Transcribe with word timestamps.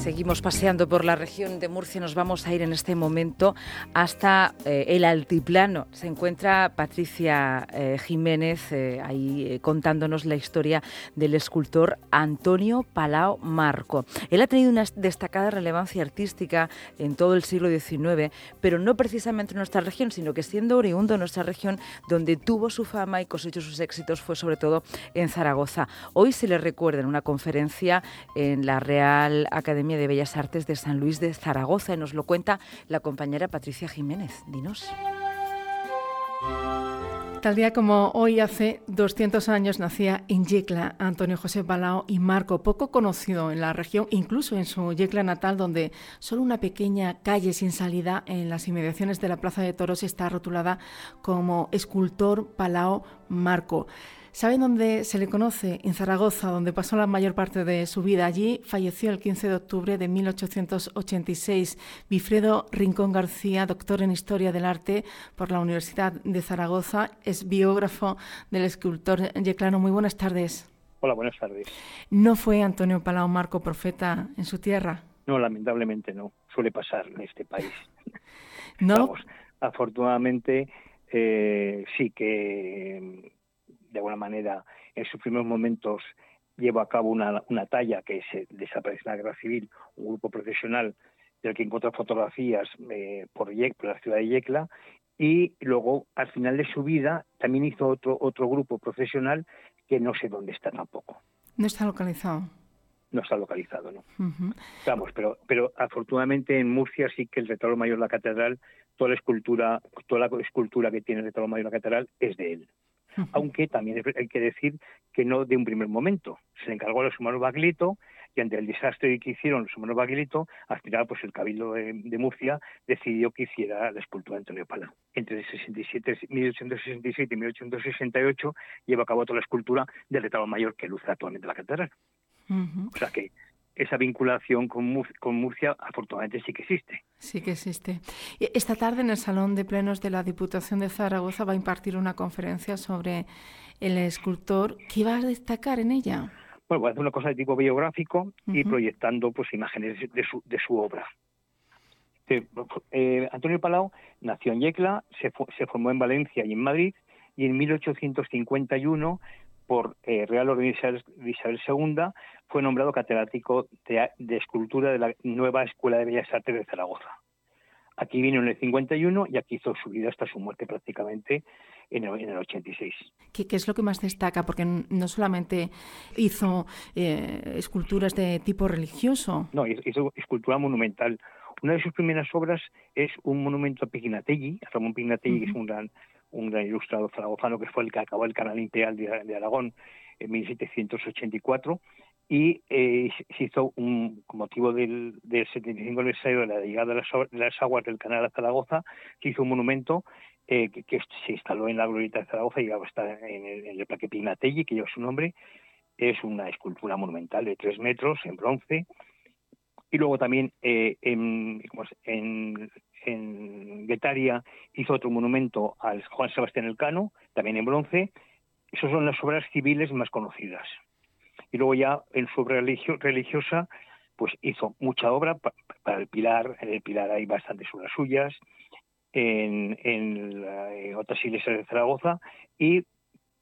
Seguimos 0.00 0.40
paseando 0.40 0.88
por 0.88 1.04
la 1.04 1.14
región 1.14 1.60
de 1.60 1.68
Murcia. 1.68 2.00
Nos 2.00 2.14
vamos 2.14 2.46
a 2.46 2.54
ir 2.54 2.62
en 2.62 2.72
este 2.72 2.94
momento 2.94 3.54
hasta 3.92 4.54
eh, 4.64 4.86
el 4.88 5.04
altiplano. 5.04 5.88
Se 5.92 6.06
encuentra 6.06 6.72
Patricia 6.74 7.66
eh, 7.70 7.98
Jiménez 8.02 8.72
eh, 8.72 9.02
ahí 9.04 9.58
contándonos 9.60 10.24
la 10.24 10.36
historia 10.36 10.82
del 11.16 11.34
escultor 11.34 11.98
Antonio 12.10 12.82
Palao 12.82 13.36
Marco. 13.42 14.06
Él 14.30 14.40
ha 14.40 14.46
tenido 14.46 14.70
una 14.70 14.84
destacada 14.96 15.50
relevancia 15.50 16.00
artística 16.00 16.70
en 16.98 17.14
todo 17.14 17.34
el 17.34 17.44
siglo 17.44 17.68
XIX, 17.68 18.32
pero 18.62 18.78
no 18.78 18.96
precisamente 18.96 19.52
en 19.52 19.58
nuestra 19.58 19.82
región, 19.82 20.12
sino 20.12 20.32
que 20.32 20.42
siendo 20.42 20.78
oriundo 20.78 21.12
de 21.12 21.18
nuestra 21.18 21.42
región, 21.42 21.78
donde 22.08 22.38
tuvo 22.38 22.70
su 22.70 22.86
fama 22.86 23.20
y 23.20 23.26
cosechó 23.26 23.60
sus 23.60 23.78
éxitos, 23.80 24.22
fue 24.22 24.34
sobre 24.34 24.56
todo 24.56 24.82
en 25.12 25.28
Zaragoza. 25.28 25.88
Hoy 26.14 26.32
se 26.32 26.48
le 26.48 26.56
recuerda 26.56 27.00
en 27.00 27.06
una 27.06 27.20
conferencia 27.20 28.02
en 28.34 28.64
la 28.64 28.80
Real 28.80 29.46
Academia 29.50 29.89
de 29.96 30.06
Bellas 30.06 30.36
Artes 30.36 30.66
de 30.66 30.76
San 30.76 30.98
Luis 30.98 31.20
de 31.20 31.34
Zaragoza 31.34 31.94
y 31.94 31.96
nos 31.96 32.14
lo 32.14 32.24
cuenta 32.24 32.60
la 32.88 33.00
compañera 33.00 33.48
Patricia 33.48 33.88
Jiménez. 33.88 34.44
Dinos. 34.46 34.90
Tal 37.40 37.54
día 37.54 37.72
como 37.72 38.10
hoy, 38.12 38.38
hace 38.38 38.82
200 38.86 39.48
años, 39.48 39.78
nacía 39.78 40.24
en 40.28 40.44
Yecla 40.44 40.94
Antonio 40.98 41.38
José 41.38 41.62
Balao 41.62 42.04
y 42.06 42.18
Marco, 42.18 42.62
poco 42.62 42.90
conocido 42.90 43.50
en 43.50 43.62
la 43.62 43.72
región, 43.72 44.06
incluso 44.10 44.58
en 44.58 44.66
su 44.66 44.92
Yecla 44.92 45.22
natal, 45.22 45.56
donde 45.56 45.90
solo 46.18 46.42
una 46.42 46.60
pequeña 46.60 47.22
calle 47.22 47.54
sin 47.54 47.72
salida 47.72 48.24
en 48.26 48.50
las 48.50 48.68
inmediaciones 48.68 49.22
de 49.22 49.28
la 49.28 49.38
Plaza 49.38 49.62
de 49.62 49.72
Toros 49.72 50.02
está 50.02 50.28
rotulada 50.28 50.80
como 51.22 51.70
escultor 51.72 52.46
Palao 52.56 53.04
Marco. 53.30 53.86
¿Saben 54.32 54.60
dónde 54.60 55.02
se 55.02 55.18
le 55.18 55.28
conoce? 55.28 55.80
En 55.82 55.92
Zaragoza, 55.92 56.50
donde 56.50 56.72
pasó 56.72 56.96
la 56.96 57.08
mayor 57.08 57.34
parte 57.34 57.64
de 57.64 57.84
su 57.86 58.02
vida. 58.02 58.26
Allí 58.26 58.60
falleció 58.64 59.10
el 59.10 59.18
15 59.18 59.48
de 59.48 59.54
octubre 59.56 59.98
de 59.98 60.06
1886 60.06 61.76
Bifredo 62.08 62.66
Rincón 62.70 63.12
García, 63.12 63.66
doctor 63.66 64.02
en 64.02 64.12
Historia 64.12 64.52
del 64.52 64.64
Arte 64.64 65.04
por 65.34 65.50
la 65.50 65.58
Universidad 65.58 66.12
de 66.12 66.42
Zaragoza. 66.42 67.10
Es 67.24 67.48
biógrafo 67.48 68.16
del 68.52 68.62
escultor 68.62 69.32
yeclano. 69.34 69.80
Muy 69.80 69.90
buenas 69.90 70.16
tardes. 70.16 70.70
Hola, 71.00 71.14
buenas 71.14 71.36
tardes. 71.36 71.66
¿No 72.10 72.36
fue 72.36 72.62
Antonio 72.62 73.02
Palau 73.02 73.26
Marco 73.26 73.60
profeta 73.60 74.28
en 74.36 74.44
su 74.44 74.60
tierra? 74.60 75.02
No, 75.26 75.40
lamentablemente 75.40 76.14
no. 76.14 76.32
Suele 76.54 76.70
pasar 76.70 77.08
en 77.08 77.20
este 77.22 77.44
país. 77.44 77.72
¿No? 78.80 79.12
afortunadamente 79.62 80.68
eh, 81.12 81.84
sí 81.96 82.10
que 82.10 82.89
manera 84.40 84.64
en 84.94 85.04
sus 85.06 85.20
primeros 85.20 85.46
momentos 85.46 86.02
llevó 86.56 86.80
a 86.80 86.88
cabo 86.88 87.08
una, 87.08 87.42
una 87.48 87.66
talla 87.66 88.02
que 88.02 88.20
se 88.30 88.46
desaparece 88.50 89.02
en 89.06 89.12
la 89.12 89.16
guerra 89.16 89.36
civil, 89.40 89.70
un 89.96 90.08
grupo 90.08 90.30
profesional 90.30 90.94
del 91.42 91.54
que 91.54 91.62
encontró 91.62 91.90
fotografías 91.92 92.68
eh, 92.90 93.26
por, 93.32 93.50
por 93.76 93.86
la 93.86 94.00
ciudad 94.00 94.18
de 94.18 94.28
Yecla 94.28 94.68
y 95.18 95.54
luego 95.60 96.06
al 96.14 96.30
final 96.32 96.56
de 96.56 96.66
su 96.72 96.82
vida 96.82 97.24
también 97.38 97.64
hizo 97.64 97.86
otro 97.86 98.16
otro 98.20 98.48
grupo 98.48 98.78
profesional 98.78 99.46
que 99.88 100.00
no 100.00 100.12
sé 100.14 100.28
dónde 100.28 100.52
está 100.52 100.70
tampoco. 100.70 101.22
No 101.56 101.66
está 101.66 101.84
localizado. 101.84 102.42
No 103.10 103.22
está 103.22 103.36
localizado, 103.36 103.90
¿no? 103.90 104.04
Vamos, 104.86 105.10
pero 105.14 105.38
pero 105.46 105.72
afortunadamente 105.76 106.58
en 106.58 106.72
Murcia 106.72 107.08
sí 107.16 107.26
que 107.26 107.40
el 107.40 107.48
retablo 107.48 107.76
mayor 107.76 107.96
de 107.96 108.02
la 108.02 108.08
catedral, 108.08 108.58
toda 108.96 109.10
la 109.10 109.16
escultura, 109.16 109.80
toda 110.06 110.28
la 110.28 110.42
escultura 110.42 110.90
que 110.90 111.00
tiene 111.00 111.20
el 111.20 111.26
retablo 111.26 111.48
mayor 111.48 111.64
de 111.64 111.70
la 111.70 111.78
catedral 111.78 112.08
es 112.20 112.36
de 112.36 112.52
él 112.52 112.68
aunque 113.32 113.68
también 113.68 114.02
hay 114.16 114.28
que 114.28 114.40
decir 114.40 114.78
que 115.12 115.24
no 115.24 115.44
de 115.44 115.56
un 115.56 115.64
primer 115.64 115.88
momento. 115.88 116.38
Se 116.60 116.68
le 116.68 116.74
encargó 116.74 117.00
a 117.00 117.04
los 117.04 117.18
humanos 117.18 117.40
Baglito 117.40 117.98
y 118.34 118.40
ante 118.40 118.56
el 118.58 118.66
desastre 118.66 119.18
que 119.18 119.30
hicieron 119.30 119.62
los 119.62 119.76
humanos 119.76 119.96
Baglito, 119.96 120.46
al 120.68 120.80
final 120.80 121.06
pues 121.06 121.22
el 121.24 121.32
Cabildo 121.32 121.72
de, 121.72 122.18
Murcia 122.18 122.60
decidió 122.86 123.30
que 123.30 123.44
hiciera 123.44 123.90
la 123.90 124.00
escultura 124.00 124.36
de 124.36 124.42
Antonio 124.42 124.66
Pala. 124.66 124.92
Entre 125.14 125.44
67, 125.44 126.18
1867 126.28 127.34
y 127.34 127.36
1868 127.36 128.54
lleva 128.86 129.02
a 129.02 129.06
cabo 129.06 129.24
toda 129.24 129.38
la 129.38 129.42
escultura 129.42 129.86
del 130.08 130.22
retablo 130.22 130.46
mayor 130.46 130.74
que 130.76 130.88
luce 130.88 131.10
actualmente 131.10 131.46
la 131.46 131.54
catedral. 131.54 131.90
O 132.50 132.98
sea 132.98 133.10
que 133.10 133.30
esa 133.80 133.96
vinculación 133.96 134.68
con 134.68 134.84
Murcia, 135.34 135.74
afortunadamente 135.78 136.42
sí 136.44 136.52
que 136.52 136.62
existe. 136.62 137.02
Sí 137.16 137.40
que 137.40 137.52
existe. 137.52 138.00
Esta 138.38 138.76
tarde 138.76 139.00
en 139.00 139.10
el 139.10 139.16
Salón 139.16 139.54
de 139.54 139.64
Plenos 139.64 140.00
de 140.00 140.10
la 140.10 140.22
Diputación 140.22 140.80
de 140.80 140.90
Zaragoza 140.90 141.44
va 141.44 141.52
a 141.52 141.56
impartir 141.56 141.96
una 141.96 142.14
conferencia 142.14 142.76
sobre 142.76 143.24
el 143.80 143.96
escultor. 143.96 144.76
¿Qué 144.92 145.02
va 145.02 145.16
a 145.16 145.20
destacar 145.20 145.80
en 145.80 145.92
ella? 145.92 146.30
Bueno, 146.68 146.82
va 146.82 146.88
a 146.88 146.92
hacer 146.92 147.00
una 147.00 147.10
cosa 147.10 147.30
de 147.30 147.34
tipo 147.34 147.56
biográfico 147.56 148.32
y 148.46 148.64
proyectando 148.64 149.32
pues 149.32 149.52
imágenes 149.54 149.98
de 150.12 150.24
su, 150.24 150.42
de 150.44 150.58
su 150.58 150.78
obra. 150.78 151.06
Eh, 152.28 153.28
Antonio 153.32 153.58
Palau 153.58 153.90
nació 154.20 154.52
en 154.52 154.60
Yecla, 154.60 155.02
se, 155.20 155.32
se 155.58 155.66
formó 155.66 155.90
en 155.90 155.98
Valencia 155.98 156.44
y 156.44 156.52
en 156.52 156.60
Madrid 156.60 156.94
y 157.36 157.46
en 157.46 157.56
1851 157.56 159.20
por 159.70 159.96
eh, 160.02 160.26
Real 160.26 160.48
Orden 160.48 160.64
de 160.64 161.30
Isabel, 161.30 161.60
II, 161.68 161.94
fue 162.48 162.60
nombrado 162.60 162.90
catedrático 162.90 163.68
de, 163.86 164.36
escultura 164.36 164.90
de 164.90 164.98
la 164.98 165.14
nueva 165.22 165.62
Escuela 165.62 165.96
de 165.96 166.06
Bellas 166.06 166.26
Artes 166.32 166.56
de 166.56 166.64
Zaragoza. 166.64 167.08
Aquí 167.96 168.20
vino 168.20 168.42
en 168.42 168.48
el 168.48 168.58
51 168.58 169.26
y 169.30 169.36
aquí 169.36 169.54
hizo 169.54 169.72
su 169.80 169.90
vida 169.90 170.08
hasta 170.08 170.26
su 170.26 170.40
muerte 170.40 170.66
prácticamente 170.66 171.44
en 171.88 172.02
el, 172.02 172.36
86. 172.36 172.92
¿Qué, 173.32 173.46
es 173.48 173.68
lo 173.68 173.74
que 173.74 173.82
más 173.82 174.00
destaca? 174.00 174.44
Porque 174.44 174.64
no 174.64 175.06
solamente 175.06 175.70
hizo 176.16 176.66
eh, 176.96 177.54
esculturas 177.54 178.16
de 178.16 178.40
tipo 178.40 178.66
religioso. 178.66 179.50
No, 179.52 179.68
hizo 179.68 180.12
escultura 180.16 180.58
monumental. 180.58 181.16
Una 181.62 181.74
de 181.74 181.82
sus 181.82 181.92
primeras 181.92 182.26
obras 182.32 182.60
es 182.96 183.12
un 183.22 183.44
monumento 183.44 183.84
a 183.84 183.88
Pignategui, 183.88 184.58
a 184.66 184.70
Ramón 184.70 184.94
Pignategui, 184.94 185.44
que 185.44 185.50
es 185.50 185.54
un 185.54 185.66
gran 185.66 185.92
un 186.30 186.50
gran 186.50 186.66
ilustrador 186.66 187.10
zaragozano 187.14 187.58
que 187.58 187.66
fue 187.66 187.84
el 187.84 187.92
que 187.92 188.00
acabó 188.00 188.24
el 188.24 188.34
Canal 188.34 188.58
Imperial 188.58 188.96
de, 188.96 189.36
Aragón 189.36 189.74
en 190.18 190.30
1784 190.30 191.80
y 192.28 192.62
eh, 192.70 193.10
se 193.36 193.44
hizo 193.44 193.72
un 193.76 194.22
motivo 194.32 194.72
del, 194.72 195.18
del 195.22 195.48
75 195.52 196.00
aniversario 196.00 196.40
de 196.40 196.46
la 196.46 196.60
llegada 196.60 196.94
de 196.94 197.02
las, 197.32 197.62
aguas 197.62 197.84
del 197.84 197.98
canal 197.98 198.24
a 198.24 198.30
Zaragoza 198.30 198.82
se 199.20 199.30
hizo 199.30 199.42
un 199.42 199.48
monumento 199.48 200.04
eh, 200.46 200.70
que, 200.70 201.00
se 201.26 201.32
instaló 201.32 201.68
en 201.68 201.76
la 201.76 201.86
glorieta 201.86 202.20
de 202.20 202.26
Zaragoza 202.26 202.60
y 202.60 202.70
ahora 202.70 202.88
está 202.88 203.18
en 203.28 203.46
el, 203.46 203.66
en 203.66 203.80
el 203.80 203.86
Plaque 203.86 204.08
Pignatelli 204.08 204.64
que 204.64 204.74
lleva 204.74 204.88
su 204.92 205.00
nombre. 205.00 205.34
Es 205.96 206.22
una 206.24 206.48
escultura 206.48 206.96
monumental 206.96 207.44
de 207.44 207.56
tres 207.56 207.78
metros 207.78 208.18
en 208.24 208.36
bronce 208.36 208.86
y 209.90 209.98
luego 209.98 210.18
también 210.18 210.52
eh, 210.62 210.96
en, 211.02 211.62
en, 212.04 213.86
Guetaria 213.86 214.44
hizo 214.74 214.94
otro 214.94 215.10
monumento 215.10 215.76
al 215.80 216.04
Juan 216.04 216.30
Sebastián 216.30 216.66
Elcano, 216.66 217.12
también 217.34 217.56
en 217.56 217.64
bronce. 217.64 218.12
Esas 218.70 218.90
son 218.90 219.04
las 219.04 219.22
obras 219.22 219.44
civiles 219.52 219.90
más 219.92 220.08
conocidas. 220.10 220.66
Y 221.50 221.58
luego 221.58 221.74
ya 221.74 222.02
en 222.12 222.28
su 222.28 222.42
obra 222.42 222.60
religiosa, 222.60 223.68
pues 224.14 224.32
hizo 224.42 224.76
mucha 224.78 225.10
obra 225.10 225.36
para 225.82 225.98
el 225.98 226.06
Pilar. 226.06 226.56
En 226.60 226.72
el 226.72 226.82
Pilar 226.82 227.10
hay 227.10 227.26
bastantes 227.26 227.66
obras 227.72 227.90
suyas. 227.96 228.32
En, 229.12 229.76
en, 229.82 230.94
otras 230.94 231.24
iglesias 231.24 231.56
de 231.56 231.64
Zaragoza. 231.64 232.20
Y 232.58 232.84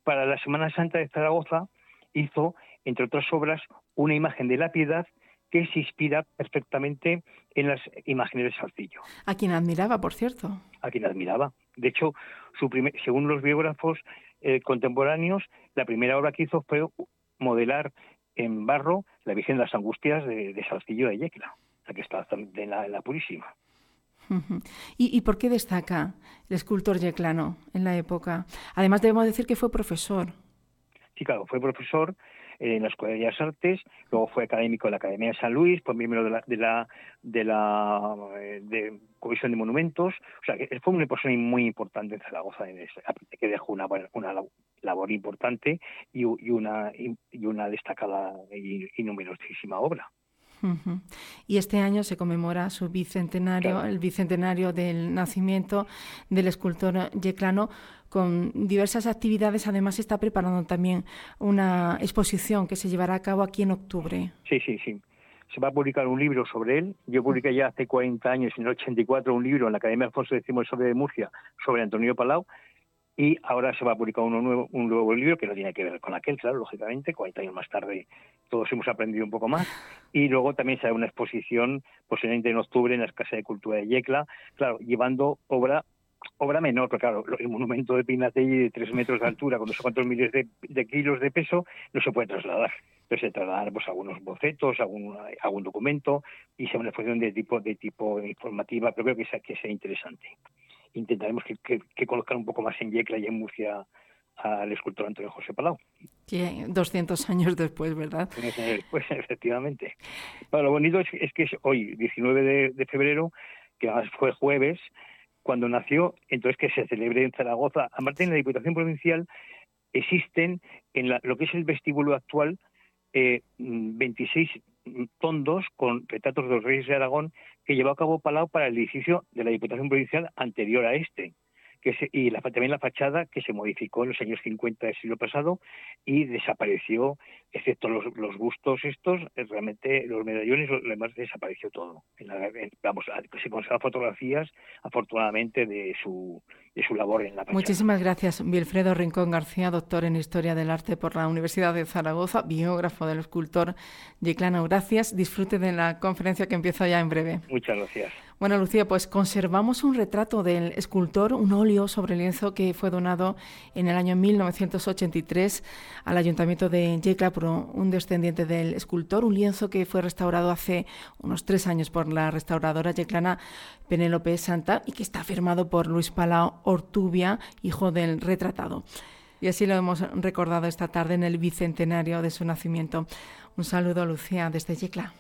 para 0.02 0.24
la 0.24 0.38
Semana 0.38 0.70
Santa 0.70 0.96
de 0.96 1.08
Zaragoza 1.08 1.68
hizo, 2.14 2.54
entre 2.86 3.04
otras 3.04 3.30
obras, 3.32 3.60
una 3.94 4.14
imagen 4.14 4.48
de 4.48 4.56
la 4.56 4.72
piedad 4.72 5.06
que 5.50 5.66
se 5.66 5.80
inspira 5.80 6.24
perfectamente 6.36 7.22
en 7.54 7.68
las 7.68 7.80
imágenes 8.04 8.46
de 8.46 8.60
Salcillo. 8.60 9.00
A 9.26 9.34
quien 9.34 9.52
admiraba, 9.52 10.00
por 10.00 10.12
cierto. 10.12 10.60
A 10.80 10.90
quien 10.90 11.06
admiraba. 11.06 11.52
De 11.76 11.88
hecho, 11.88 12.12
su 12.58 12.68
según 13.04 13.28
los 13.28 13.42
biógrafos 13.42 13.98
eh, 14.40 14.60
contemporáneos, 14.60 15.42
la 15.74 15.84
primera 15.84 16.18
obra 16.18 16.32
que 16.32 16.44
hizo 16.44 16.62
fue 16.62 16.86
modelar 17.38 17.92
en 18.36 18.66
barro 18.66 19.04
la 19.24 19.34
Virgen 19.34 19.56
de 19.56 19.64
las 19.64 19.74
Angustias 19.74 20.24
de, 20.26 20.64
Salcillo 20.68 21.08
de 21.08 21.18
Yecla, 21.18 21.56
la 21.86 21.94
que 21.94 22.00
está 22.00 22.26
en 22.30 22.70
la, 22.70 23.00
Purísima. 23.02 23.46
¿Y, 24.96 25.16
¿Y, 25.16 25.22
por 25.22 25.38
qué 25.38 25.48
destaca 25.48 26.14
el 26.48 26.54
escultor 26.56 26.98
yeclano 26.98 27.56
en 27.72 27.84
la 27.84 27.96
época? 27.96 28.44
Además, 28.74 29.00
debemos 29.00 29.24
decir 29.24 29.46
que 29.46 29.56
fue 29.56 29.72
profesor. 29.72 30.28
Sí, 31.16 31.24
claro, 31.24 31.46
fue 31.46 31.60
profesor 31.60 32.14
en 32.58 32.82
la 32.82 32.88
Escuela 32.88 33.14
de 33.14 33.20
Bellas 33.20 33.40
Artes, 33.40 33.80
luego 34.10 34.28
fue 34.28 34.44
académico 34.44 34.86
de 34.88 34.92
la 34.92 34.96
Academia 34.96 35.28
de 35.28 35.38
San 35.38 35.52
Luis, 35.52 35.82
fue 35.84 35.94
miembro 35.94 36.24
de 36.24 36.30
la, 36.30 36.44
de 36.46 36.56
la, 36.56 36.88
de 37.22 37.44
la 37.44 38.16
de 38.62 38.98
Comisión 39.18 39.52
de 39.52 39.56
Monumentos, 39.56 40.14
o 40.14 40.44
sea, 40.44 40.56
que 40.56 40.80
fue 40.80 40.94
una 40.94 41.06
persona 41.06 41.36
muy 41.36 41.66
importante 41.66 42.14
en 42.14 42.20
Zaragoza, 42.20 42.64
que 42.66 43.48
dejó 43.48 43.72
una, 43.72 43.86
una 44.12 44.34
labor 44.82 45.10
importante 45.10 45.80
y, 46.12 46.24
una, 46.24 46.92
y 46.94 47.46
una 47.46 47.68
destacada 47.68 48.34
y 48.52 49.02
numerosísima 49.02 49.78
obra. 49.78 50.10
Y 51.46 51.56
este 51.56 51.78
año 51.78 52.02
se 52.02 52.16
conmemora 52.16 52.70
su 52.70 52.88
bicentenario, 52.88 53.84
el 53.84 53.98
bicentenario 53.98 54.72
del 54.72 55.14
nacimiento 55.14 55.86
del 56.30 56.48
escultor 56.48 57.10
yeclano, 57.12 57.70
con 58.08 58.52
diversas 58.66 59.06
actividades. 59.06 59.66
Además, 59.66 59.96
se 59.96 60.02
está 60.02 60.18
preparando 60.18 60.64
también 60.64 61.04
una 61.38 61.98
exposición 62.00 62.66
que 62.66 62.76
se 62.76 62.88
llevará 62.88 63.14
a 63.14 63.22
cabo 63.22 63.42
aquí 63.42 63.62
en 63.62 63.72
octubre. 63.72 64.32
Sí, 64.48 64.60
sí, 64.60 64.78
sí. 64.84 65.00
se 65.54 65.60
va 65.60 65.68
a 65.68 65.72
publicar 65.72 66.06
un 66.06 66.18
libro 66.18 66.44
sobre 66.46 66.78
él. 66.78 66.94
Yo 67.06 67.22
publiqué 67.22 67.54
ya 67.54 67.68
hace 67.68 67.86
40 67.86 68.30
años, 68.30 68.52
en 68.56 68.64
el 68.64 68.70
84, 68.70 69.34
un 69.34 69.44
libro 69.44 69.66
en 69.66 69.72
la 69.72 69.78
Academia 69.78 70.06
Alfonso 70.06 70.34
X 70.34 70.54
sobre 70.68 70.88
de 70.88 70.94
Murcia 70.94 71.30
sobre 71.64 71.82
Antonio 71.82 72.14
Palau 72.14 72.46
y 73.18 73.36
ahora 73.42 73.76
se 73.76 73.84
va 73.84 73.92
a 73.92 73.96
publicar 73.96 74.22
uno 74.24 74.40
nuevo, 74.40 74.68
un 74.70 74.88
nuevo 74.88 75.12
libro 75.12 75.36
que 75.36 75.48
no 75.48 75.52
tiene 75.52 75.74
que 75.74 75.82
ver 75.82 75.98
con 75.98 76.14
aquel, 76.14 76.36
claro, 76.38 76.58
lógicamente, 76.58 77.12
40 77.12 77.40
años 77.40 77.52
más 77.52 77.68
tarde 77.68 78.06
todos 78.48 78.70
hemos 78.70 78.86
aprendido 78.86 79.24
un 79.24 79.30
poco 79.30 79.48
más. 79.48 79.66
Y 80.12 80.28
luego 80.28 80.54
también 80.54 80.78
se 80.78 80.86
hará 80.86 80.94
una 80.94 81.06
exposición 81.06 81.82
posiblemente 82.06 82.48
en 82.48 82.58
octubre 82.58 82.94
en 82.94 83.00
la 83.00 83.08
Casa 83.08 83.34
de 83.34 83.42
Cultura 83.42 83.78
de 83.78 83.88
Yecla, 83.88 84.24
claro, 84.54 84.78
llevando 84.78 85.38
obra 85.48 85.84
obra 86.38 86.60
menor, 86.60 86.88
pero 86.88 87.00
claro, 87.00 87.24
el 87.38 87.48
monumento 87.48 87.96
de 87.96 88.04
Pinatelli 88.04 88.58
de 88.58 88.70
tres 88.70 88.92
metros 88.92 89.20
de 89.20 89.26
altura, 89.26 89.58
con 89.58 89.66
no 89.66 89.72
sé 89.72 89.82
cuántos 89.82 90.06
miles 90.06 90.30
de, 90.32 90.86
kilos 90.86 91.20
de 91.20 91.32
peso, 91.32 91.66
no 91.92 92.00
se 92.00 92.12
puede 92.12 92.28
trasladar. 92.28 92.72
Entonces 93.02 93.28
se 93.28 93.30
trasladan 93.32 93.72
pues, 93.72 93.88
algunos 93.88 94.22
bocetos, 94.22 94.78
algún, 94.78 95.16
algún 95.40 95.64
documento, 95.64 96.22
y 96.56 96.68
sea 96.68 96.78
una 96.78 96.90
exposición 96.90 97.18
de 97.18 97.32
tipo, 97.32 97.60
de 97.60 97.74
tipo 97.74 98.20
informativa, 98.22 98.92
pero 98.92 99.06
creo 99.06 99.16
que 99.16 99.24
sea, 99.24 99.40
que 99.40 99.56
sea 99.56 99.70
interesante 99.70 100.28
intentaremos 100.94 101.44
que, 101.44 101.80
que, 101.94 102.06
colocar 102.06 102.36
un 102.36 102.44
poco 102.44 102.62
más 102.62 102.76
en 102.80 102.90
Yecla 102.90 103.18
y 103.18 103.26
en 103.26 103.38
Murcia 103.38 103.86
al 104.36 104.70
escultor 104.72 105.06
Antonio 105.06 105.30
José 105.30 105.52
Palau. 105.52 105.78
Que 106.26 106.64
200 106.68 107.28
años 107.30 107.56
después, 107.56 107.94
¿verdad? 107.94 108.28
Pues 108.90 109.04
efectivamente. 109.10 109.96
lo 110.52 110.70
bonito 110.70 111.00
es, 111.00 111.32
que 111.32 111.42
es 111.44 111.50
hoy, 111.62 111.96
19 111.96 112.72
de, 112.72 112.86
febrero, 112.86 113.32
que 113.78 113.90
fue 114.18 114.32
jueves, 114.32 114.78
cuando 115.42 115.68
nació, 115.68 116.14
entonces 116.28 116.56
que 116.56 116.70
se 116.70 116.86
celebre 116.88 117.24
en 117.24 117.32
Zaragoza. 117.32 117.88
Aparte, 117.92 118.24
en 118.24 118.30
la 118.30 118.36
Diputación 118.36 118.74
Provincial 118.74 119.26
existen, 119.92 120.60
en 120.92 121.08
lo 121.22 121.36
que 121.36 121.44
es 121.44 121.54
el 121.54 121.64
vestíbulo 121.64 122.14
actual, 122.14 122.58
eh, 123.12 123.40
26 123.58 124.50
tondos 125.18 125.64
con 125.76 126.06
retratos 126.08 126.48
de 126.48 126.54
los 126.56 126.64
reyes 126.64 126.86
de 126.86 126.94
Aragón 126.94 127.32
que 127.64 127.74
llevó 127.74 127.90
a 127.90 127.96
cabo 127.96 128.18
Palau 128.18 128.48
para 128.48 128.66
el 128.66 128.76
edificio 128.76 129.24
de 129.32 129.44
la 129.44 129.50
Diputación 129.50 129.88
Provincial 129.88 130.30
anterior 130.36 130.84
a 130.84 130.94
este 130.94 131.34
que 131.80 131.96
y 132.12 132.30
la, 132.30 132.40
también 132.40 132.70
la 132.70 132.78
fachada 132.78 133.26
que 133.26 133.42
se 133.42 133.52
modificó 133.52 134.02
en 134.02 134.10
los 134.10 134.20
años 134.20 134.40
50 134.42 134.86
del 134.86 134.96
siglo 134.96 135.16
pasado 135.16 135.60
y 136.04 136.24
desapareció, 136.24 137.18
excepto 137.52 137.88
los, 137.88 138.04
los 138.16 138.36
bustos 138.36 138.80
estos, 138.84 139.20
eh, 139.36 139.44
realmente 139.48 140.06
los 140.06 140.24
medallones, 140.24 140.68
lo 140.68 140.80
demás 140.80 141.14
desapareció 141.14 141.70
todo. 141.70 142.04
vamos, 142.82 143.04
se 143.42 143.50
conservan 143.50 143.80
fotografías, 143.80 144.48
afortunadamente, 144.82 145.66
de 145.66 145.94
su, 146.02 146.42
de 146.74 146.82
su 146.86 146.94
labor 146.94 147.22
en 147.22 147.36
la 147.36 147.42
fachada. 147.42 147.54
Muchísimas 147.54 148.00
gracias, 148.00 148.40
Wilfredo 148.40 148.94
Rincón 148.94 149.30
García, 149.30 149.70
doctor 149.70 150.04
en 150.04 150.16
Historia 150.16 150.54
del 150.54 150.70
Arte 150.70 150.96
por 150.96 151.16
la 151.16 151.28
Universidad 151.28 151.74
de 151.74 151.84
Zaragoza, 151.84 152.42
biógrafo 152.42 153.06
del 153.06 153.18
escultor 153.18 153.74
Yeclano. 154.20 154.64
Gracias, 154.64 155.16
disfrute 155.16 155.58
de 155.58 155.72
la 155.72 155.98
conferencia 155.98 156.46
que 156.46 156.54
empieza 156.54 156.88
ya 156.88 157.00
en 157.00 157.08
breve. 157.08 157.40
Muchas 157.48 157.76
gracias. 157.76 158.27
Bueno, 158.40 158.56
Lucía, 158.56 158.86
pues 158.86 159.08
conservamos 159.08 159.82
un 159.82 159.96
retrato 159.96 160.44
del 160.44 160.72
escultor, 160.76 161.32
un 161.32 161.52
óleo 161.52 161.88
sobre 161.88 162.14
lienzo 162.14 162.54
que 162.54 162.72
fue 162.72 162.88
donado 162.88 163.34
en 163.74 163.88
el 163.88 163.96
año 163.96 164.14
1983 164.14 165.64
al 166.04 166.16
Ayuntamiento 166.16 166.68
de 166.68 167.00
Yecla 167.00 167.32
por 167.32 167.46
un 167.46 167.90
descendiente 167.90 168.46
del 168.46 168.74
escultor, 168.74 169.24
un 169.24 169.34
lienzo 169.34 169.70
que 169.70 169.84
fue 169.86 170.02
restaurado 170.02 170.52
hace 170.52 170.86
unos 171.20 171.44
tres 171.44 171.66
años 171.66 171.90
por 171.90 172.06
la 172.12 172.30
restauradora 172.30 172.92
yeclana 172.92 173.40
Penélope 173.88 174.38
Santa 174.38 174.84
y 174.86 174.92
que 174.92 175.02
está 175.02 175.24
firmado 175.24 175.68
por 175.68 175.88
Luis 175.88 176.12
Palau 176.12 176.60
Ortubia, 176.62 177.40
hijo 177.62 177.90
del 177.90 178.20
retratado. 178.20 178.84
Y 179.40 179.48
así 179.48 179.66
lo 179.66 179.74
hemos 179.74 180.00
recordado 180.12 180.68
esta 180.68 180.86
tarde 180.86 181.14
en 181.14 181.24
el 181.24 181.38
bicentenario 181.38 182.22
de 182.22 182.30
su 182.30 182.44
nacimiento. 182.44 183.08
Un 183.56 183.64
saludo, 183.64 184.06
Lucía, 184.06 184.48
desde 184.48 184.76
Yecla. 184.76 185.12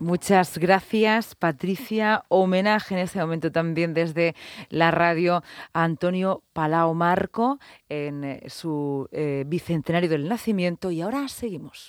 Muchas 0.00 0.58
gracias, 0.58 1.34
Patricia. 1.34 2.24
Homenaje 2.28 2.94
en 2.94 3.00
este 3.00 3.18
momento 3.18 3.50
también 3.50 3.94
desde 3.94 4.36
la 4.70 4.92
radio 4.92 5.42
a 5.72 5.82
Antonio 5.82 6.44
Palao 6.52 6.94
Marco 6.94 7.58
en 7.88 8.22
eh, 8.22 8.42
su 8.46 9.08
eh, 9.10 9.42
bicentenario 9.46 10.08
del 10.08 10.28
nacimiento. 10.28 10.92
Y 10.92 11.00
ahora 11.00 11.26
seguimos. 11.28 11.86